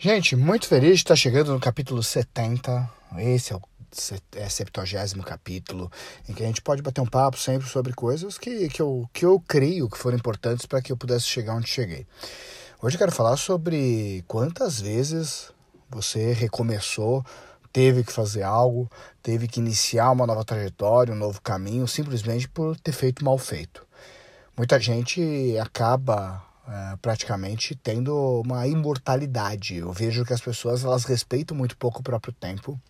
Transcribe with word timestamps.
Gente, 0.00 0.36
muito 0.36 0.68
feliz 0.68 0.90
de 0.90 0.96
estar 0.98 1.16
chegando 1.16 1.52
no 1.52 1.58
capítulo 1.58 2.04
70. 2.04 2.88
Esse 3.18 3.52
é 3.52 3.56
o 3.56 3.60
é 4.36 4.48
70 4.48 5.24
capítulo, 5.24 5.90
em 6.28 6.32
que 6.32 6.44
a 6.44 6.46
gente 6.46 6.62
pode 6.62 6.82
bater 6.82 7.00
um 7.00 7.06
papo 7.06 7.36
sempre 7.36 7.68
sobre 7.68 7.92
coisas 7.92 8.38
que, 8.38 8.68
que, 8.68 8.80
eu, 8.80 9.10
que 9.12 9.26
eu 9.26 9.40
creio 9.40 9.90
que 9.90 9.98
foram 9.98 10.16
importantes 10.16 10.66
para 10.66 10.80
que 10.80 10.92
eu 10.92 10.96
pudesse 10.96 11.26
chegar 11.26 11.56
onde 11.56 11.68
cheguei. 11.68 12.06
Hoje 12.80 12.94
eu 12.94 12.98
quero 13.00 13.10
falar 13.10 13.36
sobre 13.36 14.24
quantas 14.28 14.80
vezes 14.80 15.50
você 15.90 16.32
recomeçou, 16.32 17.26
teve 17.72 18.04
que 18.04 18.12
fazer 18.12 18.44
algo, 18.44 18.88
teve 19.20 19.48
que 19.48 19.58
iniciar 19.58 20.12
uma 20.12 20.28
nova 20.28 20.44
trajetória, 20.44 21.12
um 21.12 21.18
novo 21.18 21.42
caminho, 21.42 21.88
simplesmente 21.88 22.48
por 22.48 22.78
ter 22.78 22.92
feito 22.92 23.24
mal 23.24 23.36
feito. 23.36 23.84
Muita 24.56 24.78
gente 24.78 25.58
acaba 25.60 26.47
praticamente 27.00 27.74
tendo 27.74 28.42
uma 28.44 28.66
imortalidade. 28.66 29.76
Eu 29.76 29.92
vejo 29.92 30.24
que 30.24 30.32
as 30.32 30.40
pessoas 30.40 30.84
elas 30.84 31.04
respeitam 31.04 31.56
muito 31.56 31.76
pouco 31.76 32.00
o 32.00 32.02
próprio 32.02 32.32
tempo 32.32 32.80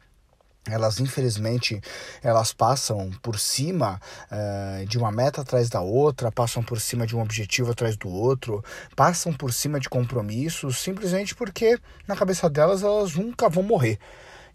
elas 0.70 1.00
infelizmente 1.00 1.80
elas 2.22 2.52
passam 2.52 3.10
por 3.22 3.38
cima 3.38 4.00
uh, 4.30 4.86
de 4.86 4.98
uma 4.98 5.10
meta 5.10 5.40
atrás 5.40 5.68
da 5.68 5.80
outra, 5.80 6.30
passam 6.30 6.62
por 6.62 6.80
cima 6.80 7.06
de 7.06 7.16
um 7.16 7.20
objetivo 7.20 7.72
atrás 7.72 7.96
do 7.96 8.08
outro, 8.08 8.62
passam 8.94 9.32
por 9.32 9.52
cima 9.52 9.80
de 9.80 9.88
compromissos 9.88 10.78
simplesmente 10.78 11.34
porque 11.34 11.78
na 12.06 12.16
cabeça 12.16 12.48
delas 12.48 12.82
elas 12.82 13.14
nunca 13.14 13.48
vão 13.48 13.62
morrer. 13.62 13.98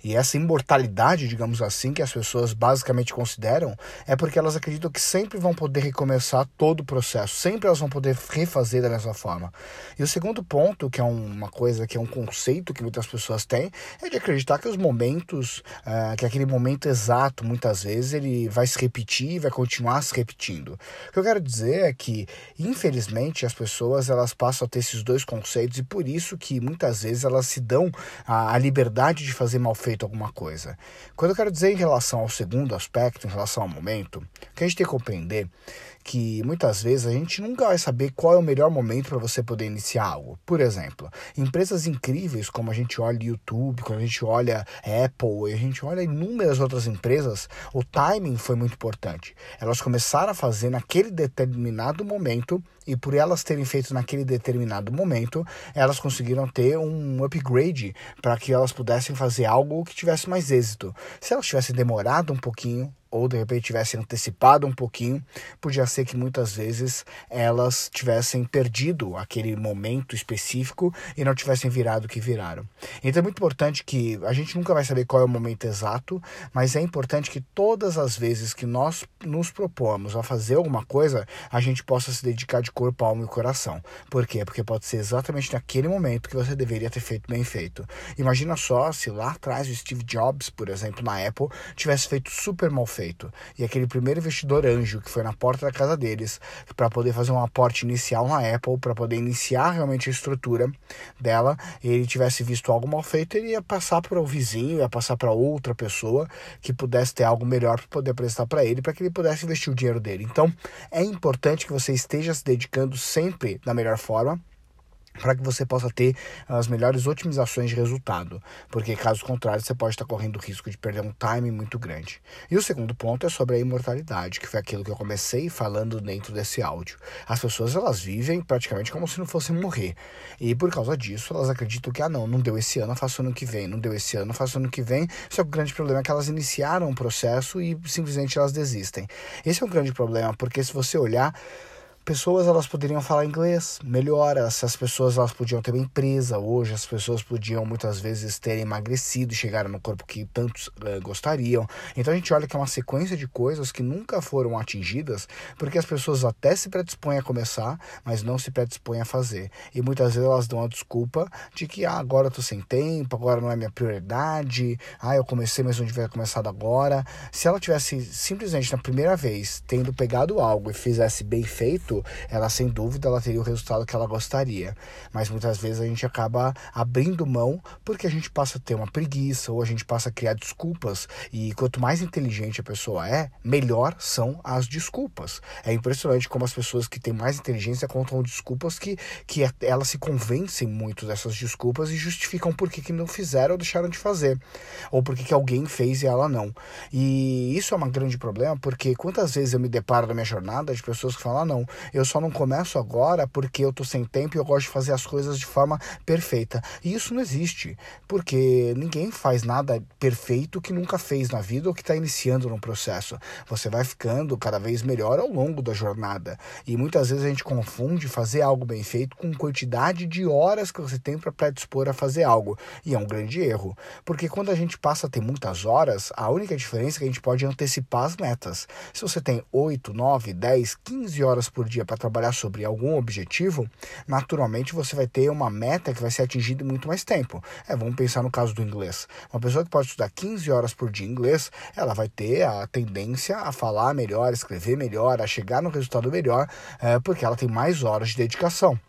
E 0.03 0.15
essa 0.15 0.37
imortalidade, 0.37 1.27
digamos 1.27 1.61
assim, 1.61 1.93
que 1.93 2.01
as 2.01 2.11
pessoas 2.11 2.53
basicamente 2.53 3.13
consideram, 3.13 3.75
é 4.07 4.15
porque 4.15 4.39
elas 4.39 4.55
acreditam 4.55 4.91
que 4.91 4.99
sempre 4.99 5.39
vão 5.39 5.53
poder 5.53 5.81
recomeçar 5.81 6.47
todo 6.57 6.81
o 6.81 6.85
processo, 6.85 7.35
sempre 7.35 7.67
elas 7.67 7.79
vão 7.79 7.89
poder 7.89 8.17
refazer 8.29 8.81
da 8.81 8.89
mesma 8.89 9.13
forma. 9.13 9.53
E 9.97 10.03
o 10.03 10.07
segundo 10.07 10.43
ponto, 10.43 10.89
que 10.89 10.99
é 10.99 11.03
uma 11.03 11.49
coisa, 11.49 11.87
que 11.87 11.97
é 11.97 11.99
um 11.99 12.05
conceito 12.05 12.73
que 12.73 12.81
muitas 12.81 13.07
pessoas 13.07 13.45
têm, 13.45 13.71
é 14.01 14.09
de 14.09 14.17
acreditar 14.17 14.57
que 14.59 14.67
os 14.67 14.77
momentos, 14.77 15.59
uh, 15.85 16.15
que 16.17 16.25
aquele 16.25 16.45
momento 16.45 16.87
exato, 16.87 17.45
muitas 17.45 17.83
vezes, 17.83 18.13
ele 18.13 18.49
vai 18.49 18.67
se 18.67 18.79
repetir 18.79 19.39
vai 19.39 19.51
continuar 19.51 20.01
se 20.01 20.15
repetindo. 20.15 20.73
O 21.09 21.11
que 21.11 21.19
eu 21.19 21.23
quero 21.23 21.39
dizer 21.39 21.85
é 21.85 21.93
que, 21.93 22.27
infelizmente, 22.57 23.45
as 23.45 23.53
pessoas 23.53 24.09
elas 24.09 24.33
passam 24.33 24.65
a 24.65 24.69
ter 24.69 24.79
esses 24.79 25.03
dois 25.03 25.23
conceitos 25.23 25.77
e 25.77 25.83
por 25.83 26.07
isso 26.07 26.37
que 26.37 26.59
muitas 26.59 27.03
vezes 27.03 27.23
elas 27.23 27.47
se 27.47 27.59
dão 27.59 27.91
a, 28.25 28.53
a 28.53 28.57
liberdade 28.57 29.25
de 29.25 29.33
fazer 29.33 29.59
mal 29.59 29.75
feito 29.93 30.03
alguma 30.03 30.31
coisa. 30.31 30.77
Quando 31.15 31.31
eu 31.31 31.35
quero 31.35 31.51
dizer 31.51 31.71
em 31.71 31.75
relação 31.75 32.19
ao 32.21 32.29
segundo 32.29 32.75
aspecto, 32.75 33.27
em 33.27 33.29
relação 33.29 33.63
ao 33.63 33.69
momento, 33.69 34.17
o 34.17 34.53
que 34.55 34.63
a 34.63 34.67
gente 34.67 34.77
tem 34.77 34.85
que 34.85 34.91
compreender 34.91 35.47
que 36.03 36.43
muitas 36.43 36.83
vezes 36.83 37.07
a 37.07 37.11
gente 37.11 37.41
nunca 37.41 37.67
vai 37.67 37.77
saber 37.77 38.11
qual 38.15 38.33
é 38.33 38.37
o 38.37 38.41
melhor 38.41 38.69
momento 38.69 39.09
para 39.09 39.17
você 39.17 39.41
poder 39.41 39.65
iniciar 39.65 40.05
algo. 40.05 40.37
Por 40.45 40.59
exemplo, 40.59 41.09
empresas 41.37 41.87
incríveis 41.87 42.49
como 42.49 42.69
a 42.69 42.73
gente 42.73 42.99
olha 43.01 43.23
YouTube, 43.23 43.81
quando 43.81 43.99
a 43.99 44.05
gente 44.05 44.23
olha 44.25 44.65
Apple 44.79 45.53
a 45.53 45.57
gente 45.57 45.85
olha 45.85 46.01
inúmeras 46.01 46.59
outras 46.59 46.87
empresas, 46.87 47.47
o 47.73 47.83
timing 47.83 48.37
foi 48.37 48.55
muito 48.55 48.73
importante. 48.73 49.35
Elas 49.59 49.81
começaram 49.81 50.31
a 50.31 50.35
fazer 50.35 50.69
naquele 50.69 51.11
determinado 51.11 52.03
momento 52.03 52.61
e 52.85 52.95
por 52.95 53.13
elas 53.13 53.43
terem 53.43 53.65
feito 53.65 53.93
naquele 53.93 54.25
determinado 54.25 54.91
momento, 54.91 55.45
elas 55.73 55.99
conseguiram 55.99 56.47
ter 56.47 56.77
um 56.77 57.23
upgrade 57.23 57.95
para 58.21 58.37
que 58.37 58.51
elas 58.51 58.71
pudessem 58.71 59.15
fazer 59.15 59.45
algo 59.45 59.83
que 59.85 59.95
tivesse 59.95 60.29
mais 60.29 60.51
êxito. 60.51 60.93
Se 61.21 61.33
elas 61.33 61.45
tivessem 61.45 61.75
demorado 61.75 62.33
um 62.33 62.37
pouquinho, 62.37 62.93
ou 63.13 63.27
de 63.27 63.37
repente 63.37 63.65
tivessem 63.65 63.99
antecipado 63.99 64.65
um 64.65 64.71
pouquinho, 64.71 65.23
podia 65.61 65.85
ser 65.85 66.03
que 66.03 66.17
muitas 66.17 66.55
vezes 66.55 67.05
elas 67.29 67.87
tivessem 67.93 68.43
perdido 68.43 69.15
aquele 69.15 69.55
momento 69.55 70.15
específico 70.15 70.91
e 71.15 71.23
não 71.23 71.35
tivessem 71.35 71.69
virado 71.69 72.05
o 72.05 72.07
que 72.07 72.19
viraram. 72.19 72.67
Então 73.03 73.19
é 73.19 73.23
muito 73.23 73.37
importante 73.37 73.83
que 73.83 74.19
a 74.23 74.33
gente 74.33 74.57
nunca 74.57 74.73
vai 74.73 74.83
saber 74.83 75.05
qual 75.05 75.21
é 75.21 75.25
o 75.25 75.27
momento 75.27 75.65
exato, 75.65 76.19
mas 76.51 76.75
é 76.75 76.81
importante 76.81 77.29
que 77.29 77.39
todas 77.39 77.99
as 77.99 78.17
vezes 78.17 78.51
que 78.51 78.65
nós 78.65 79.05
nos 79.23 79.51
propomos 79.51 80.15
a 80.15 80.23
fazer 80.23 80.55
alguma 80.55 80.83
coisa, 80.83 81.27
a 81.51 81.61
gente 81.61 81.83
possa 81.83 82.11
se 82.11 82.23
dedicar 82.23 82.63
de 82.63 82.71
corpo, 82.71 83.05
alma 83.05 83.25
e 83.25 83.27
coração. 83.27 83.79
Por 84.09 84.25
quê? 84.25 84.43
Porque 84.43 84.63
pode 84.63 84.87
ser 84.87 84.97
exatamente 84.97 85.53
naquele 85.53 85.87
momento 85.87 86.27
que 86.27 86.35
você 86.35 86.55
deveria 86.55 86.89
ter 86.89 86.99
feito 86.99 87.29
bem 87.29 87.43
feito. 87.43 87.85
Imagina 88.17 88.55
só 88.55 88.91
se 88.91 89.11
lá 89.11 89.33
atrás 89.33 89.69
o 89.69 89.75
Steve 89.75 90.03
Jobs, 90.03 90.49
por 90.49 90.67
exemplo, 90.67 91.03
na 91.03 91.27
Apple, 91.27 91.47
tivesse 91.75 92.07
feito 92.07 92.31
super 92.31 92.71
mal 92.71 92.87
feito 92.87 93.02
feito. 93.03 93.31
E 93.57 93.63
aquele 93.63 93.85
primeiro 93.85 94.21
investidor 94.21 94.65
anjo 94.65 95.01
que 95.01 95.09
foi 95.09 95.23
na 95.23 95.33
porta 95.33 95.65
da 95.65 95.71
casa 95.71 95.97
deles 95.97 96.39
para 96.75 96.89
poder 96.89 97.11
fazer 97.13 97.31
um 97.33 97.43
aporte 97.43 97.83
inicial 97.83 98.27
na 98.27 98.39
Apple, 98.55 98.77
para 98.77 98.95
poder 98.95 99.17
iniciar 99.17 99.71
realmente 99.71 100.09
a 100.09 100.11
estrutura 100.11 100.71
dela, 101.19 101.57
ele 101.83 102.07
tivesse 102.07 102.43
visto 102.43 102.71
algo 102.71 102.87
mal 102.87 103.03
feito, 103.03 103.35
ele 103.35 103.49
ia 103.49 103.61
passar 103.61 104.01
para 104.01 104.19
o 104.19 104.25
vizinho, 104.25 104.77
ia 104.77 104.89
passar 104.89 105.17
para 105.17 105.31
outra 105.31 105.75
pessoa 105.75 106.27
que 106.61 106.71
pudesse 106.71 107.13
ter 107.13 107.25
algo 107.25 107.45
melhor 107.45 107.77
para 107.77 107.87
poder 107.87 108.13
prestar 108.13 108.45
para 108.45 108.63
ele, 108.63 108.81
para 108.81 108.93
que 108.93 109.03
ele 109.03 109.11
pudesse 109.11 109.45
investir 109.45 109.71
o 109.71 109.75
dinheiro 109.75 109.99
dele. 109.99 110.23
Então, 110.23 110.51
é 110.89 111.03
importante 111.03 111.65
que 111.65 111.73
você 111.73 111.91
esteja 111.91 112.33
se 112.33 112.43
dedicando 112.43 112.97
sempre 112.97 113.59
da 113.65 113.73
melhor 113.73 113.97
forma 113.97 114.39
para 115.23 115.35
que 115.35 115.41
você 115.41 115.65
possa 115.65 115.89
ter 115.89 116.17
as 116.49 116.67
melhores 116.67 117.07
otimizações 117.07 117.69
de 117.69 117.75
resultado, 117.77 118.43
porque 118.69 118.93
caso 118.93 119.23
contrário 119.23 119.63
você 119.63 119.73
pode 119.73 119.93
estar 119.93 120.03
correndo 120.03 120.35
o 120.35 120.39
risco 120.39 120.69
de 120.69 120.77
perder 120.77 120.99
um 120.99 121.13
time 121.13 121.49
muito 121.49 121.79
grande. 121.79 122.21
E 122.51 122.57
o 122.57 122.61
segundo 122.61 122.93
ponto 122.93 123.25
é 123.25 123.29
sobre 123.29 123.55
a 123.55 123.59
imortalidade, 123.59 124.41
que 124.41 124.45
foi 124.45 124.59
aquilo 124.59 124.83
que 124.83 124.91
eu 124.91 124.97
comecei 124.97 125.47
falando 125.47 126.01
dentro 126.01 126.33
desse 126.33 126.61
áudio. 126.61 126.97
As 127.25 127.39
pessoas 127.39 127.73
elas 127.73 128.01
vivem 128.01 128.41
praticamente 128.41 128.91
como 128.91 129.07
se 129.07 129.17
não 129.17 129.25
fossem 129.25 129.55
morrer, 129.55 129.95
e 130.41 130.53
por 130.53 130.69
causa 130.69 130.97
disso 130.97 131.33
elas 131.33 131.49
acreditam 131.49 131.93
que 131.93 132.01
ah 132.01 132.09
não, 132.09 132.27
não 132.27 132.41
deu 132.41 132.57
esse 132.57 132.79
ano, 132.79 132.93
faço 132.93 133.21
ano 133.21 133.33
que 133.33 133.45
vem, 133.45 133.65
não 133.65 133.79
deu 133.79 133.93
esse 133.93 134.17
ano, 134.17 134.33
faço 134.33 134.57
ano 134.57 134.69
que 134.69 134.81
vem. 134.81 135.07
Só 135.29 135.41
que 135.41 135.47
o 135.47 135.51
grande 135.51 135.73
problema 135.73 136.01
é 136.01 136.03
que 136.03 136.11
elas 136.11 136.27
iniciaram 136.27 136.89
um 136.89 136.93
processo 136.93 137.61
e 137.61 137.79
simplesmente 137.85 138.37
elas 138.37 138.51
desistem. 138.51 139.07
Esse 139.45 139.63
é 139.63 139.65
um 139.65 139.69
grande 139.69 139.93
problema, 139.93 140.33
porque 140.33 140.61
se 140.61 140.73
você 140.73 140.97
olhar 140.97 141.33
pessoas 142.03 142.47
elas 142.47 142.67
poderiam 142.67 143.01
falar 143.01 143.25
inglês 143.25 143.79
melhor, 143.83 144.35
essas 144.35 144.75
pessoas 144.75 145.17
elas 145.17 145.31
podiam 145.31 145.61
ter 145.61 145.71
uma 145.71 145.83
empresa 145.83 146.37
hoje, 146.37 146.73
as 146.73 146.85
pessoas 146.85 147.23
podiam 147.23 147.65
muitas 147.65 147.99
vezes 147.99 148.37
ter 148.37 148.57
emagrecido 148.57 149.33
chegar 149.33 149.69
no 149.69 149.79
corpo 149.79 150.05
que 150.05 150.25
tantos 150.25 150.67
uh, 150.67 151.01
gostariam. 151.01 151.65
Então 151.95 152.11
a 152.11 152.15
gente 152.15 152.33
olha 152.33 152.45
que 152.45 152.55
é 152.55 152.59
uma 152.59 152.67
sequência 152.67 153.15
de 153.15 153.27
coisas 153.27 153.71
que 153.71 153.81
nunca 153.81 154.21
foram 154.21 154.57
atingidas, 154.57 155.27
porque 155.57 155.77
as 155.77 155.85
pessoas 155.85 156.25
até 156.25 156.55
se 156.55 156.69
predispõem 156.69 157.17
a 157.17 157.23
começar, 157.23 157.79
mas 158.03 158.21
não 158.21 158.37
se 158.37 158.51
predispõem 158.51 158.99
a 158.99 159.05
fazer. 159.05 159.49
E 159.73 159.81
muitas 159.81 160.13
vezes 160.13 160.27
elas 160.27 160.47
dão 160.47 160.63
a 160.63 160.67
desculpa 160.67 161.29
de 161.55 161.67
que 161.67 161.85
ah, 161.85 161.93
agora 161.93 162.27
eu 162.27 162.31
tô 162.31 162.41
sem 162.41 162.61
tempo, 162.61 163.15
agora 163.15 163.39
não 163.39 163.49
é 163.49 163.55
minha 163.55 163.71
prioridade, 163.71 164.77
ah, 164.99 165.15
eu 165.15 165.23
comecei, 165.23 165.63
mas 165.63 165.79
não 165.79 165.85
devia 165.85 166.09
começado 166.09 166.47
agora. 166.47 167.05
Se 167.31 167.47
ela 167.47 167.59
tivesse 167.59 168.01
simplesmente 168.03 168.71
na 168.71 168.77
primeira 168.77 169.15
vez 169.15 169.63
tendo 169.65 169.93
pegado 169.93 170.39
algo 170.39 170.69
e 170.69 170.73
fizesse 170.73 171.23
bem 171.23 171.43
feito, 171.43 171.92
ela 172.29 172.49
sem 172.49 172.67
dúvida 172.67 173.09
ela 173.09 173.21
teria 173.21 173.41
o 173.41 173.43
resultado 173.43 173.85
que 173.85 173.95
ela 173.95 174.07
gostaria. 174.07 174.75
Mas 175.11 175.29
muitas 175.29 175.57
vezes 175.57 175.81
a 175.81 175.85
gente 175.85 176.05
acaba 176.05 176.53
abrindo 176.73 177.25
mão 177.25 177.61
porque 177.83 178.07
a 178.07 178.09
gente 178.09 178.31
passa 178.31 178.57
a 178.57 178.61
ter 178.61 178.75
uma 178.75 178.87
preguiça 178.87 179.51
ou 179.51 179.61
a 179.61 179.65
gente 179.65 179.83
passa 179.83 180.09
a 180.09 180.11
criar 180.11 180.33
desculpas. 180.33 181.07
E 181.31 181.53
quanto 181.53 181.79
mais 181.81 182.01
inteligente 182.01 182.61
a 182.61 182.63
pessoa 182.63 183.07
é, 183.07 183.29
melhor 183.43 183.95
são 183.99 184.39
as 184.43 184.67
desculpas. 184.67 185.41
É 185.65 185.73
impressionante 185.73 186.29
como 186.29 186.45
as 186.45 186.53
pessoas 186.53 186.87
que 186.87 186.99
têm 186.99 187.13
mais 187.13 187.37
inteligência 187.37 187.87
contam 187.87 188.23
desculpas 188.23 188.79
que, 188.79 188.97
que 189.27 189.43
elas 189.61 189.89
se 189.89 189.97
convencem 189.97 190.67
muito 190.67 191.05
dessas 191.05 191.35
desculpas 191.35 191.89
e 191.89 191.97
justificam 191.97 192.53
por 192.53 192.69
que, 192.69 192.81
que 192.81 192.93
não 192.93 193.07
fizeram 193.07 193.53
ou 193.53 193.57
deixaram 193.57 193.89
de 193.89 193.97
fazer. 193.97 194.39
Ou 194.91 195.03
por 195.03 195.15
que, 195.15 195.23
que 195.23 195.33
alguém 195.33 195.65
fez 195.65 196.03
e 196.03 196.07
ela 196.07 196.29
não. 196.29 196.53
E 196.91 197.55
isso 197.57 197.73
é 197.73 197.77
um 197.77 197.89
grande 197.89 198.17
problema 198.17 198.57
porque 198.57 198.95
quantas 198.95 199.35
vezes 199.35 199.53
eu 199.53 199.59
me 199.59 199.67
deparo 199.67 200.07
na 200.07 200.13
minha 200.13 200.25
jornada 200.25 200.73
de 200.73 200.81
pessoas 200.81 201.15
que 201.15 201.21
falam: 201.21 201.41
ah, 201.41 201.45
não, 201.45 201.65
eu 201.93 202.05
só 202.05 202.21
não 202.21 202.29
começo 202.29 202.77
agora 202.77 203.27
porque 203.27 203.65
eu 203.65 203.73
tô 203.73 203.83
sem 203.83 204.05
tempo 204.05 204.37
e 204.37 204.39
eu 204.39 204.45
gosto 204.45 204.67
de 204.67 204.71
fazer 204.71 204.93
as 204.93 205.05
coisas 205.05 205.39
de 205.39 205.45
forma 205.45 205.79
perfeita. 206.05 206.61
E 206.83 206.93
isso 206.93 207.13
não 207.13 207.21
existe, 207.21 207.77
porque 208.07 208.73
ninguém 208.77 209.11
faz 209.11 209.43
nada 209.43 209.83
perfeito 209.99 210.61
que 210.61 210.73
nunca 210.73 210.97
fez 210.97 211.29
na 211.29 211.41
vida 211.41 211.67
ou 211.67 211.73
que 211.73 211.81
está 211.81 211.95
iniciando 211.95 212.49
num 212.49 212.59
processo. 212.59 213.17
Você 213.47 213.69
vai 213.69 213.83
ficando 213.83 214.37
cada 214.37 214.59
vez 214.59 214.81
melhor 214.81 215.19
ao 215.19 215.29
longo 215.29 215.61
da 215.61 215.73
jornada. 215.73 216.37
E 216.67 216.77
muitas 216.77 217.09
vezes 217.09 217.25
a 217.25 217.29
gente 217.29 217.43
confunde 217.43 218.07
fazer 218.07 218.41
algo 218.41 218.65
bem 218.65 218.83
feito 218.83 219.17
com 219.17 219.33
quantidade 219.33 220.05
de 220.05 220.25
horas 220.25 220.71
que 220.71 220.81
você 220.81 220.99
tem 220.99 221.17
para 221.17 221.31
predispor 221.31 221.89
a 221.89 221.93
fazer 221.93 222.23
algo. 222.23 222.57
E 222.85 222.93
é 222.93 222.97
um 222.97 223.05
grande 223.05 223.41
erro, 223.41 223.75
porque 224.05 224.29
quando 224.29 224.51
a 224.51 224.55
gente 224.55 224.77
passa 224.77 225.07
a 225.07 225.09
ter 225.09 225.21
muitas 225.21 225.65
horas, 225.65 226.11
a 226.15 226.29
única 226.29 226.55
diferença 226.55 226.97
é 226.97 226.99
que 226.99 227.03
a 227.05 227.07
gente 227.07 227.21
pode 227.21 227.45
antecipar 227.45 228.03
as 228.05 228.17
metas. 228.17 228.67
Se 228.93 229.01
você 229.01 229.19
tem 229.19 229.43
8, 229.51 229.93
9, 229.93 230.33
10, 230.33 230.75
15 230.83 231.23
horas 231.23 231.49
por 231.49 231.67
dia 231.67 231.72
para 231.81 231.97
trabalhar 231.97 232.31
sobre 232.31 232.65
algum 232.65 232.95
objetivo, 232.97 233.69
naturalmente 234.07 234.73
você 234.73 234.95
vai 234.95 235.07
ter 235.07 235.29
uma 235.29 235.49
meta 235.49 235.93
que 235.93 236.01
vai 236.01 236.11
ser 236.11 236.23
atingida 236.23 236.63
em 236.63 236.67
muito 236.67 236.87
mais 236.87 237.03
tempo. 237.03 237.43
É, 237.67 237.75
vamos 237.75 237.95
pensar 237.95 238.21
no 238.21 238.29
caso 238.29 238.53
do 238.53 238.61
inglês. 238.61 239.07
Uma 239.31 239.39
pessoa 239.39 239.63
que 239.63 239.69
pode 239.69 239.87
estudar 239.87 240.09
15 240.09 240.51
horas 240.51 240.73
por 240.73 240.91
dia 240.91 241.07
inglês, 241.07 241.51
ela 241.75 241.93
vai 241.93 242.07
ter 242.09 242.43
a 242.43 242.67
tendência 242.67 243.37
a 243.37 243.51
falar 243.51 243.93
melhor, 243.93 244.33
escrever 244.33 244.77
melhor, 244.77 245.21
a 245.21 245.27
chegar 245.27 245.61
no 245.61 245.69
resultado 245.69 246.11
melhor, 246.11 246.47
é, 246.81 246.99
porque 246.99 247.25
ela 247.25 247.35
tem 247.35 247.49
mais 247.49 247.83
horas 247.83 248.09
de 248.09 248.17
dedicação. 248.17 248.79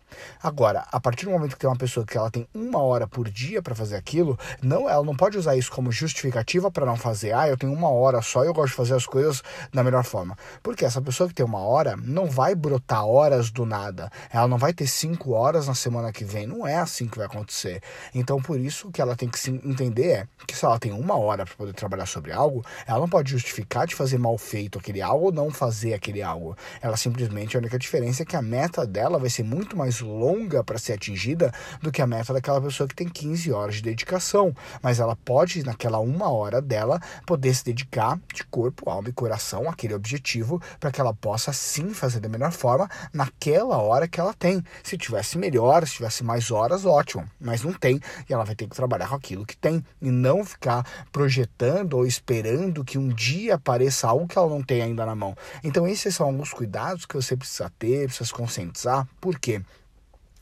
Agora, 0.41 0.85
a 0.91 0.99
partir 0.99 1.25
do 1.25 1.31
momento 1.31 1.53
que 1.53 1.59
tem 1.59 1.69
uma 1.69 1.75
pessoa 1.77 2.05
que 2.05 2.17
ela 2.17 2.29
tem 2.29 2.47
uma 2.53 2.81
hora 2.81 3.07
por 3.07 3.29
dia 3.29 3.61
para 3.61 3.75
fazer 3.75 3.95
aquilo, 3.95 4.37
não, 4.61 4.89
ela 4.89 5.03
não 5.03 5.15
pode 5.15 5.37
usar 5.37 5.55
isso 5.55 5.71
como 5.71 5.91
justificativa 5.91 6.71
para 6.71 6.85
não 6.85 6.95
fazer. 6.95 7.33
Ah, 7.33 7.47
eu 7.47 7.57
tenho 7.57 7.73
uma 7.73 7.89
hora 7.89 8.21
só 8.21 8.43
eu 8.43 8.53
gosto 8.53 8.71
de 8.71 8.77
fazer 8.77 8.95
as 8.95 9.05
coisas 9.05 9.41
da 9.73 9.83
melhor 9.83 10.03
forma. 10.03 10.37
Porque 10.61 10.85
essa 10.85 11.01
pessoa 11.01 11.27
que 11.27 11.35
tem 11.35 11.45
uma 11.45 11.59
hora 11.59 11.95
não 11.97 12.25
vai 12.27 12.55
brotar 12.55 13.05
horas 13.05 13.49
do 13.49 13.65
nada. 13.65 14.11
Ela 14.31 14.47
não 14.47 14.57
vai 14.57 14.73
ter 14.73 14.87
cinco 14.87 15.31
horas 15.31 15.67
na 15.67 15.75
semana 15.75 16.11
que 16.11 16.23
vem. 16.23 16.45
Não 16.45 16.67
é 16.67 16.77
assim 16.77 17.07
que 17.07 17.17
vai 17.17 17.25
acontecer. 17.25 17.81
Então, 18.13 18.41
por 18.41 18.59
isso 18.59 18.91
que 18.91 19.01
ela 19.01 19.15
tem 19.15 19.29
que 19.29 19.39
se 19.39 19.49
entender 19.49 20.05
é 20.05 20.27
que 20.47 20.55
se 20.55 20.65
ela 20.65 20.79
tem 20.79 20.91
uma 20.91 21.17
hora 21.17 21.45
para 21.45 21.55
poder 21.55 21.73
trabalhar 21.73 22.05
sobre 22.05 22.31
algo, 22.31 22.63
ela 22.85 22.99
não 22.99 23.09
pode 23.09 23.31
justificar 23.31 23.87
de 23.87 23.95
fazer 23.95 24.17
mal 24.17 24.37
feito 24.37 24.77
aquele 24.77 25.01
algo 25.01 25.25
ou 25.25 25.31
não 25.31 25.49
fazer 25.49 25.93
aquele 25.93 26.21
algo. 26.21 26.55
Ela 26.81 26.97
simplesmente 26.97 27.55
a 27.55 27.59
única 27.59 27.79
diferença 27.79 28.23
é 28.23 28.25
que 28.25 28.35
a 28.35 28.41
meta 28.41 28.85
dela 28.85 29.17
vai 29.17 29.29
ser 29.29 29.43
muito 29.43 29.75
mais 29.75 29.94
longa 30.01 30.63
para 30.63 30.77
ser 30.77 30.93
atingida 30.93 31.53
do 31.81 31.91
que 31.91 32.01
a 32.01 32.07
meta 32.07 32.33
daquela 32.33 32.61
pessoa 32.61 32.87
que 32.87 32.95
tem 32.95 33.07
15 33.07 33.51
horas 33.51 33.75
de 33.75 33.81
dedicação. 33.81 34.55
Mas 34.81 34.99
ela 34.99 35.15
pode, 35.15 35.63
naquela 35.63 35.99
uma 35.99 36.29
hora 36.29 36.61
dela, 36.61 36.99
poder 37.25 37.53
se 37.53 37.65
dedicar 37.65 38.19
de 38.33 38.43
corpo, 38.45 38.89
alma 38.89 39.09
e 39.09 39.13
coração 39.13 39.69
àquele 39.69 39.93
objetivo 39.93 40.61
para 40.79 40.91
que 40.91 40.99
ela 40.99 41.13
possa 41.13 41.53
sim 41.53 41.93
fazer 41.93 42.19
da 42.19 42.29
melhor 42.29 42.51
forma 42.51 42.89
naquela 43.13 43.77
hora 43.77 44.07
que 44.07 44.19
ela 44.19 44.33
tem. 44.33 44.63
Se 44.83 44.97
tivesse 44.97 45.37
melhor, 45.37 45.85
se 45.87 45.95
tivesse 45.95 46.23
mais 46.23 46.51
horas, 46.51 46.85
ótimo. 46.85 47.29
Mas 47.39 47.63
não 47.63 47.73
tem 47.73 47.99
e 48.29 48.33
ela 48.33 48.43
vai 48.43 48.55
ter 48.55 48.67
que 48.67 48.75
trabalhar 48.75 49.09
com 49.09 49.15
aquilo 49.15 49.45
que 49.45 49.57
tem 49.57 49.83
e 50.01 50.09
não 50.09 50.43
ficar 50.43 50.85
projetando 51.11 51.93
ou 51.93 52.05
esperando 52.05 52.83
que 52.83 52.97
um 52.97 53.09
dia 53.09 53.55
apareça 53.55 54.07
algo 54.07 54.27
que 54.27 54.37
ela 54.37 54.49
não 54.49 54.61
tem 54.61 54.81
ainda 54.81 55.05
na 55.05 55.15
mão. 55.15 55.35
Então, 55.63 55.87
esses 55.87 56.15
são 56.15 56.27
alguns 56.27 56.53
cuidados 56.53 57.05
que 57.05 57.15
você 57.15 57.35
precisa 57.35 57.71
ter, 57.77 58.05
precisa 58.05 58.25
se 58.25 58.33
conscientizar. 58.33 59.07
Por 59.19 59.39
quê? 59.39 59.61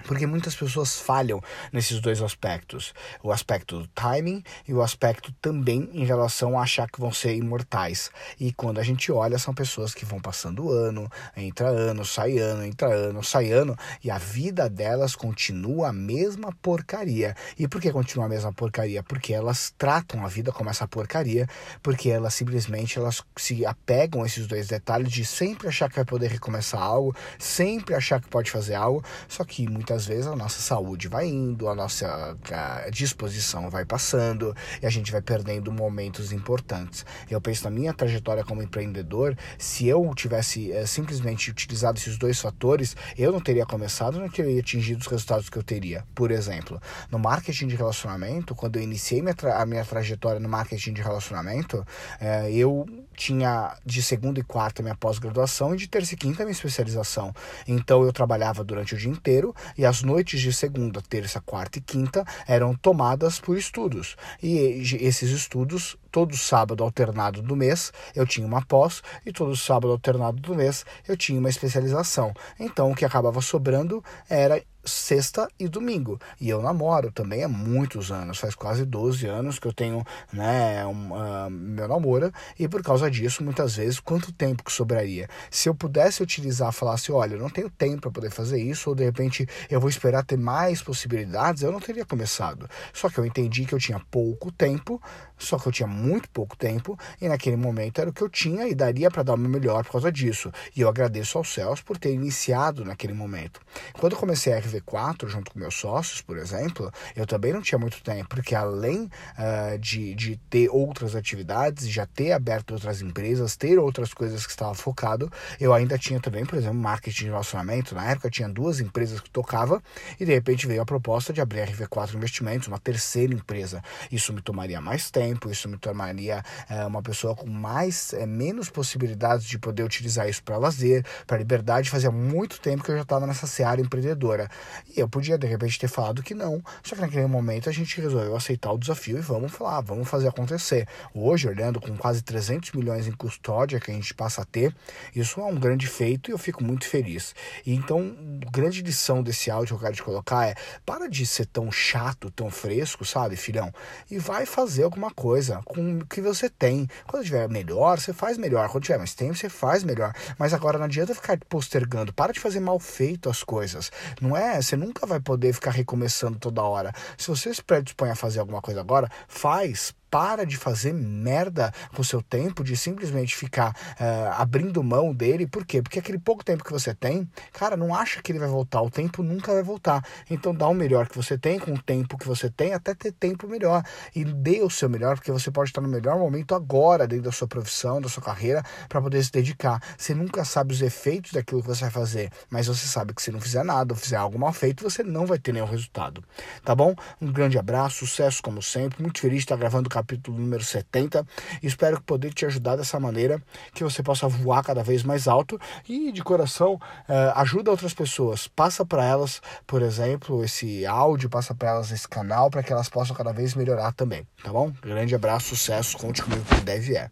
Porque 0.06 0.26
muitas 0.26 0.56
pessoas 0.56 1.00
falham 1.00 1.42
nesses 1.72 2.00
dois 2.00 2.22
aspectos: 2.22 2.94
o 3.22 3.32
aspecto 3.32 3.80
do 3.80 3.88
timing 3.88 4.44
e 4.68 4.74
o 4.74 4.82
aspecto 4.82 5.32
também 5.42 5.90
em 5.94 6.06
relação 6.06 6.58
a 6.58 6.64
achar 6.64 6.90
que 6.90 7.00
vão 7.00 7.12
ser 7.12 7.36
imortais. 7.36 8.12
E 8.40 8.52
quando 8.54 8.80
a 8.80 8.84
gente 8.84 9.12
olha, 9.12 9.38
são 9.38 9.54
pessoas 9.54 9.94
que 9.94 10.06
vão 10.06 10.20
passando 10.20 10.72
ano, 10.72 11.10
entra 11.36 11.68
ano, 11.68 12.06
sai 12.06 12.38
ano, 12.38 12.66
entra 12.66 12.94
ano, 12.94 13.24
sai 13.24 13.52
ano, 13.52 13.78
e 14.04 14.12
a 14.12 14.18
vida 14.18 14.70
delas 14.70 15.16
continua 15.16 15.90
a 15.90 15.94
mesma 15.94 16.52
porcaria. 16.62 17.36
E 17.58 17.68
por 17.68 17.82
que 17.82 17.92
continua 17.92 18.26
a 18.26 18.30
mesma 18.30 18.54
porcaria? 18.54 19.04
Porque 19.04 19.34
elas 19.34 19.74
tratam 19.78 20.26
a 20.26 20.28
vida 20.28 20.52
como 20.52 20.70
essa 20.70 20.88
porcaria, 20.88 21.48
porque 21.82 22.10
elas 22.10 22.34
simplesmente 22.34 22.98
elas 22.98 23.22
se 23.38 23.66
apegam 23.66 24.24
a 24.24 24.26
esses 24.26 24.48
dois 24.48 24.68
detalhes 24.68 25.12
de 25.12 25.26
sempre 25.26 25.68
achar 25.68 25.90
que 25.90 25.96
vai 25.96 26.06
poder 26.06 26.30
recomeçar 26.30 26.82
algo, 26.82 27.16
sempre 27.38 27.96
achar 27.96 28.22
que 28.22 28.28
pode 28.28 28.50
fazer 28.50 28.76
algo, 28.76 29.04
só 29.28 29.44
que 29.44 29.68
muitas 29.70 29.93
muitas 29.94 30.06
vezes 30.08 30.28
a 30.28 30.36
nossa 30.36 30.60
saúde 30.60 31.08
vai 31.08 31.28
indo, 31.28 31.70
a 31.70 31.76
nossa 31.76 32.36
a 32.52 32.90
disposição 32.90 33.70
vai 33.70 33.86
passando 33.86 34.56
e 34.82 34.86
a 34.86 34.90
gente 34.90 35.12
vai 35.12 35.22
perdendo 35.22 35.72
momentos 35.72 36.32
importantes. 36.32 37.06
Eu 37.30 37.40
penso 37.40 37.66
na 37.66 37.70
minha 37.70 37.94
trajetória 37.94 38.44
como 38.44 38.64
empreendedor, 38.64 39.38
se 39.58 39.88
eu 39.88 40.12
tivesse 40.16 40.72
é, 40.72 40.86
simplesmente 40.86 41.52
utilizado 41.52 42.00
esses 42.00 42.18
dois 42.18 42.40
fatores, 42.40 42.96
eu 43.18 43.32
não 43.32 43.40
teria 43.40 43.66
começado, 43.66 44.20
não 44.20 44.30
teria 44.30 44.60
atingido 44.60 45.02
os 45.02 45.08
resultados 45.08 45.50
que 45.50 45.58
eu 45.58 45.64
teria. 45.64 46.04
Por 46.16 46.32
exemplo, 46.32 46.82
no 47.12 47.20
marketing 47.20 47.68
de 47.68 47.76
relacionamento, 47.76 48.56
quando 48.56 48.78
eu 48.78 48.82
iniciei 48.82 49.22
minha 49.22 49.36
a 49.56 49.66
minha 49.66 49.86
trajetória 49.86 50.40
no 50.40 50.50
marketing 50.50 50.94
de 50.94 51.02
relacionamento, 51.02 51.86
é, 52.20 52.52
eu 52.52 52.88
tinha 53.14 53.78
de 53.86 54.02
segunda 54.02 54.40
e 54.40 54.44
quarta 54.44 54.84
minha 54.84 54.96
pós-graduação 54.96 55.74
e 55.74 55.78
de 55.78 55.88
terça 55.88 56.14
e 56.14 56.18
quinta 56.18 56.44
minha 56.44 56.52
especialização. 56.52 57.34
Então 57.68 58.04
eu 58.04 58.12
trabalhava 58.12 58.64
durante 58.64 58.96
o 58.96 58.98
dia 58.98 59.10
inteiro 59.10 59.56
e 59.78 59.86
as 59.86 60.04
noites 60.04 60.42
de 60.42 60.52
segunda, 60.52 61.02
terça, 61.02 61.40
quarta 61.40 61.80
e 61.80 61.82
quinta 61.82 62.26
eram 62.48 62.76
tomadas 62.76 63.40
por 63.40 63.58
estudos. 63.58 64.18
E 64.42 64.82
esses 65.02 65.30
estudos, 65.30 65.96
todo 66.12 66.36
sábado 66.36 66.84
alternado 66.84 67.42
do 67.42 67.56
mês, 67.56 67.94
eu 68.16 68.26
tinha 68.26 68.46
uma 68.46 68.62
pós 68.62 69.02
e 69.26 69.32
todo 69.32 69.56
sábado 69.56 69.92
alternado 69.92 70.42
do 70.42 70.56
mês 70.56 70.86
eu 71.08 71.16
tinha 71.16 71.40
uma 71.40 71.50
especialização. 71.50 72.34
Então 72.60 72.92
o 72.92 72.96
que 72.96 73.06
acabava 73.06 73.42
sobrando 73.42 74.04
era 74.30 74.62
sexta 74.84 75.48
e 75.60 75.68
domingo. 75.68 76.20
E 76.40 76.50
eu 76.50 76.62
namoro 76.62 77.12
também 77.12 77.44
há 77.44 77.48
muitos 77.48 78.12
anos, 78.12 78.38
faz 78.38 78.56
quase 78.56 78.86
12 78.86 79.28
anos 79.28 79.60
que 79.60 79.68
eu 79.68 79.74
tenho 79.74 80.04
né, 80.32 80.86
um, 80.86 81.14
uh, 81.14 81.50
meu 81.50 81.88
namoro, 81.88 82.32
e 82.60 82.68
por 82.68 82.84
causa 82.84 83.10
disso, 83.10 83.44
muitas 83.44 83.76
vezes, 83.76 84.00
quanto 84.00 84.32
tempo 84.32 84.64
que 84.64 84.72
sobraria? 84.72 85.28
Se 85.50 85.70
eu 85.70 85.76
pudesse 85.76 86.22
utilizar, 86.22 86.72
falasse, 86.72 87.12
olha, 87.12 87.36
eu 87.36 87.40
não 87.40 87.50
tenho 87.50 87.70
tempo 87.70 88.02
para 88.02 88.12
poder 88.12 88.32
fazer 88.32 88.62
isso, 88.62 88.90
ou 88.90 88.96
de 88.96 89.04
repente 89.04 89.48
eu 89.70 89.80
vou 89.80 89.90
esperar 89.90 90.24
ter 90.24 90.38
mais 90.38 90.82
possibilidades, 90.82 91.64
eu 91.64 91.72
não 91.72 91.80
teria 91.80 92.06
começado. 92.06 92.70
Só 92.92 93.10
que 93.10 93.18
eu 93.18 93.26
entendi 93.26 93.66
que 93.66 93.74
eu 93.74 93.80
tinha 93.80 94.00
pouco 94.12 94.52
tempo, 94.52 95.02
só 95.38 95.58
que 95.58 95.68
eu 95.68 95.72
tinha 95.72 95.88
muito 95.88 96.30
pouco 96.30 96.58
tempo, 96.58 96.98
e 97.22 97.28
naquele 97.28 97.58
momento 97.58 98.00
era 98.00 98.10
o 98.10 98.14
que 98.14 98.22
eu 98.22 98.30
tinha 98.30 98.68
e 98.68 98.76
daria 98.76 99.10
para 99.10 99.24
dar 99.24 99.34
o 99.34 99.38
meu 99.38 99.50
melhor 99.50 99.84
por 99.84 99.94
causa 99.94 100.12
disso. 100.12 100.52
E 100.76 100.82
eu 100.82 100.90
agradeço 100.90 101.38
aos 101.38 101.54
céus 101.54 101.82
por 101.82 101.98
ter 101.98 102.14
iniciado 102.14 102.86
naquele 102.86 103.14
momento. 103.14 103.62
Quando 104.00 104.14
eu 104.14 104.20
comecei 104.20 104.54
a 104.54 104.58
V4 104.82 105.28
junto 105.28 105.52
com 105.52 105.60
meus 105.60 105.76
sócios, 105.76 106.22
por 106.22 106.38
exemplo, 106.38 106.92
eu 107.16 107.26
também 107.26 107.54
não 107.54 107.62
tinha 107.62 107.80
muito 107.80 108.02
tempo, 108.02 108.30
porque 108.30 108.56
além 108.56 109.04
uh, 109.04 109.78
de, 109.80 110.14
de 110.16 110.38
ter 110.50 110.70
outras 110.70 111.16
atividades, 111.16 111.88
já 111.90 112.06
ter 112.06 112.32
aberto 112.32 112.72
outras 112.72 113.02
empresas, 113.02 113.56
ter 113.56 113.78
outras 113.80 114.14
coisas 114.14 114.46
que 114.46 114.52
estava 114.52 114.74
focado, 114.74 115.32
eu 115.60 115.74
ainda 115.74 115.98
tinha 115.98 116.20
também, 116.20 116.46
por 116.46 116.58
exemplo, 116.58 116.76
marketing 116.76 117.26
de 117.26 117.30
relacionamento. 117.30 117.96
Na 117.96 118.12
época 118.12 118.30
tinha 118.30 118.50
duas 118.50 118.80
empresas 118.80 119.20
que 119.20 119.30
tocava 119.30 119.82
e 120.20 120.26
de 120.26 120.34
repente 120.34 120.68
veio 120.68 120.82
a 120.82 120.86
proposta 120.86 121.32
de 121.34 121.42
abrir 121.42 121.62
a 121.62 121.68
RV4 121.68 122.16
Investimentos, 122.16 122.68
uma 122.68 122.80
terceira 122.80 123.34
empresa. 123.34 123.82
Isso 124.12 124.34
me 124.34 124.42
tomaria 124.42 124.80
mais 124.82 125.10
tempo, 125.12 125.50
isso 125.50 125.68
me 125.68 125.78
tornaria 125.78 126.44
uh, 126.70 126.88
uma 126.88 127.02
pessoa 127.02 127.36
com 127.36 127.48
mais, 127.48 128.14
uh, 128.14 128.28
menos 128.28 128.70
possibilidades 128.70 129.46
de 129.46 129.58
poder 129.58 129.84
utilizar 129.84 130.28
isso 130.30 130.44
para 130.44 130.58
lazer, 130.58 131.06
para 131.28 131.38
liberdade. 131.38 131.90
Fazia 131.90 132.12
muito 132.12 132.60
tempo 132.60 132.84
que 132.84 132.92
eu 132.92 132.96
já 132.96 133.02
estava 133.04 133.28
nessa 133.28 133.48
seara 133.48 133.82
empreendedora. 133.82 134.50
E 134.96 135.00
eu 135.00 135.08
podia, 135.08 135.38
de 135.38 135.48
repente, 135.48 135.80
ter 135.80 135.88
falado 135.88 136.24
que 136.24 136.34
não. 136.34 136.64
Só 136.84 136.96
que 136.96 137.02
naquele 137.02 137.28
momento 137.28 137.70
a 137.70 137.72
gente 137.72 138.00
resolveu 138.00 138.36
aceitar 138.36 138.72
o 138.72 138.78
desafio 138.78 139.18
e 139.18 139.22
vamos 139.22 139.52
falar, 139.52 139.82
vamos 139.82 140.08
fazer 140.08 140.28
acontecer. 140.28 140.88
Hoje, 141.14 141.48
olhando 141.48 141.80
com 141.80 141.96
quase 141.98 142.22
300 142.22 142.72
milhões 142.72 143.08
em 143.08 143.12
custódia 143.12 143.80
que 143.80 143.92
a 143.92 143.94
gente 143.94 144.14
passa 144.14 144.42
a 144.42 144.46
ter, 144.46 144.76
isso 145.16 145.40
é 145.40 145.44
um 145.44 145.56
grande 145.56 145.88
feito 145.88 146.30
e 146.30 146.34
eu 146.34 146.38
fico 146.38 146.64
muito 146.64 146.88
feliz. 146.88 147.36
E 147.66 147.74
então, 147.74 148.16
grande 148.52 148.82
lição 148.82 149.22
desse 149.24 149.50
áudio 149.50 149.76
que 149.78 149.84
eu 149.84 149.88
quero 149.88 149.96
te 149.96 150.04
colocar 150.04 150.48
é: 150.48 150.56
para 150.86 151.10
de 151.10 151.26
ser 151.26 151.46
tão 151.46 151.72
chato, 151.72 152.32
tão 152.32 152.50
fresco, 152.50 153.06
sabe, 153.06 153.36
filhão? 153.36 153.74
E 154.10 154.18
vai 154.18 154.46
fazer 154.46 154.84
alguma 154.84 155.12
coisa 155.12 155.62
com 155.66 156.00
o 156.00 156.06
que 156.06 156.22
você 156.22 156.50
tem. 156.50 156.88
Quando 157.08 157.24
tiver 157.24 157.50
melhor, 157.50 158.00
você 158.00 158.14
faz 158.14 158.38
melhor. 158.38 158.70
Quando 158.70 158.84
tiver 158.84 158.98
mais 158.98 159.14
tempo, 159.14 159.36
você 159.36 159.50
faz 159.50 159.84
melhor. 159.84 160.14
Mas 160.38 160.54
agora 160.54 160.78
não 160.78 160.86
adianta 160.86 161.16
ficar 161.16 161.38
postergando. 161.50 162.14
Para 162.14 162.34
de 162.34 162.40
fazer 162.40 162.60
mal 162.60 162.80
feito 162.80 163.30
as 163.30 163.44
coisas. 163.44 163.92
Não 164.22 164.36
é 164.36 164.53
você 164.62 164.76
nunca 164.76 165.06
vai 165.06 165.20
poder 165.20 165.54
ficar 165.54 165.72
recomeçando 165.72 166.38
toda 166.38 166.62
hora. 166.64 166.92
Se 167.18 167.28
você 167.28 167.54
se 167.54 167.64
predispõe 167.64 168.10
a 168.10 168.16
fazer 168.16 168.40
alguma 168.40 168.62
coisa 168.62 168.82
agora, 168.82 169.10
faz, 169.28 169.94
para 170.14 170.46
de 170.46 170.58
fazer 170.58 170.94
merda 170.94 171.74
com 171.96 172.04
seu 172.04 172.22
tempo, 172.22 172.64
de 172.64 172.78
simplesmente 172.78 173.36
ficar 173.36 173.72
uh, 174.00 174.34
abrindo 174.40 174.84
mão 174.84 175.12
dele. 175.12 175.48
Por 175.48 175.66
quê? 175.66 175.82
Porque 175.82 175.98
aquele 175.98 176.20
pouco 176.20 176.46
tempo 176.46 176.64
que 176.64 176.72
você 176.72 176.94
tem, 176.94 177.28
cara, 177.52 177.76
não 177.76 177.96
acha 177.96 178.22
que 178.22 178.32
ele 178.32 178.38
vai 178.38 178.48
voltar. 178.48 178.84
O 178.84 178.92
tempo 178.92 179.24
nunca 179.24 179.52
vai 179.52 179.64
voltar. 179.64 180.06
Então 180.30 180.54
dá 180.54 180.68
o 180.68 180.74
melhor 180.76 181.08
que 181.08 181.18
você 181.18 181.36
tem, 181.36 181.58
com 181.58 181.74
o 181.74 181.82
tempo 181.82 182.16
que 182.16 182.28
você 182.28 182.48
tem, 182.48 182.76
até 182.76 182.94
ter 182.94 183.12
tempo 183.12 183.48
melhor. 183.48 183.84
E 184.16 184.24
dê 184.24 184.62
o 184.62 184.70
seu 184.70 184.88
melhor, 184.88 185.16
porque 185.16 185.32
você 185.32 185.50
pode 185.50 185.72
estar 185.72 185.82
no 185.82 185.88
melhor 185.88 186.20
momento 186.20 186.54
agora, 186.54 187.08
dentro 187.08 187.26
da 187.26 187.32
sua 187.32 187.48
profissão, 187.48 188.00
da 188.00 188.08
sua 188.08 188.22
carreira, 188.22 188.62
para 188.88 189.02
poder 189.02 189.24
se 189.24 189.32
dedicar. 189.32 189.82
Você 189.98 190.14
nunca 190.14 190.46
sabe 190.46 190.76
os 190.76 190.82
efeitos 190.84 191.32
daquilo 191.32 191.62
que 191.62 191.68
você 191.68 191.86
vai 191.86 191.92
fazer, 191.92 192.30
mas 192.52 192.68
você 192.68 192.86
sabe 192.86 193.16
que 193.16 193.22
se 193.24 193.32
não 193.32 193.42
fizer 193.42 193.64
nada, 193.64 193.96
ou 193.96 194.00
fizer 194.00 194.18
algo 194.18 194.38
mal 194.38 194.54
feito, 194.54 194.84
você 194.84 195.02
não 195.02 195.26
vai 195.26 195.40
ter 195.40 195.54
nenhum 195.54 195.66
resultado. 195.66 196.24
Tá 196.64 196.76
bom? 196.76 196.94
Um 197.20 197.32
grande 197.32 197.58
abraço, 197.58 198.06
sucesso 198.06 198.44
como 198.44 198.62
sempre. 198.62 199.02
Muito 199.02 199.20
feliz 199.20 199.38
de 199.40 199.46
estar 199.46 199.56
gravando 199.56 199.88
o 199.88 200.03
capítulo 200.04 200.38
número 200.38 200.64
70. 200.64 201.26
Espero 201.62 202.02
poder 202.02 202.34
te 202.34 202.46
ajudar 202.46 202.76
dessa 202.76 203.00
maneira, 203.00 203.42
que 203.74 203.84
você 203.84 204.04
possa 204.04 204.28
voar 204.28 204.64
cada 204.64 204.84
vez 204.84 205.02
mais 205.04 205.28
alto 205.28 205.60
e 205.88 206.12
de 206.12 206.22
coração 206.22 206.76
uh, 206.76 207.32
ajuda 207.36 207.72
outras 207.72 207.94
pessoas. 207.94 208.48
Passa 208.48 208.86
para 208.86 209.06
elas, 209.06 209.42
por 209.66 209.82
exemplo, 209.82 210.44
esse 210.44 210.86
áudio, 210.86 211.30
passa 211.30 211.56
para 211.56 211.70
elas 211.70 211.92
esse 211.92 212.08
canal 212.08 212.50
para 212.50 212.62
que 212.62 212.72
elas 212.72 212.90
possam 212.90 213.16
cada 213.16 213.32
vez 213.32 213.56
melhorar 213.56 213.94
também, 213.94 214.28
tá 214.44 214.52
bom? 214.52 214.72
Grande 214.82 215.16
abraço, 215.16 215.56
sucesso, 215.56 215.98
conte 215.98 216.22
comigo 216.22 216.44
que 216.44 216.62
deve 216.62 216.96
é. 216.96 217.10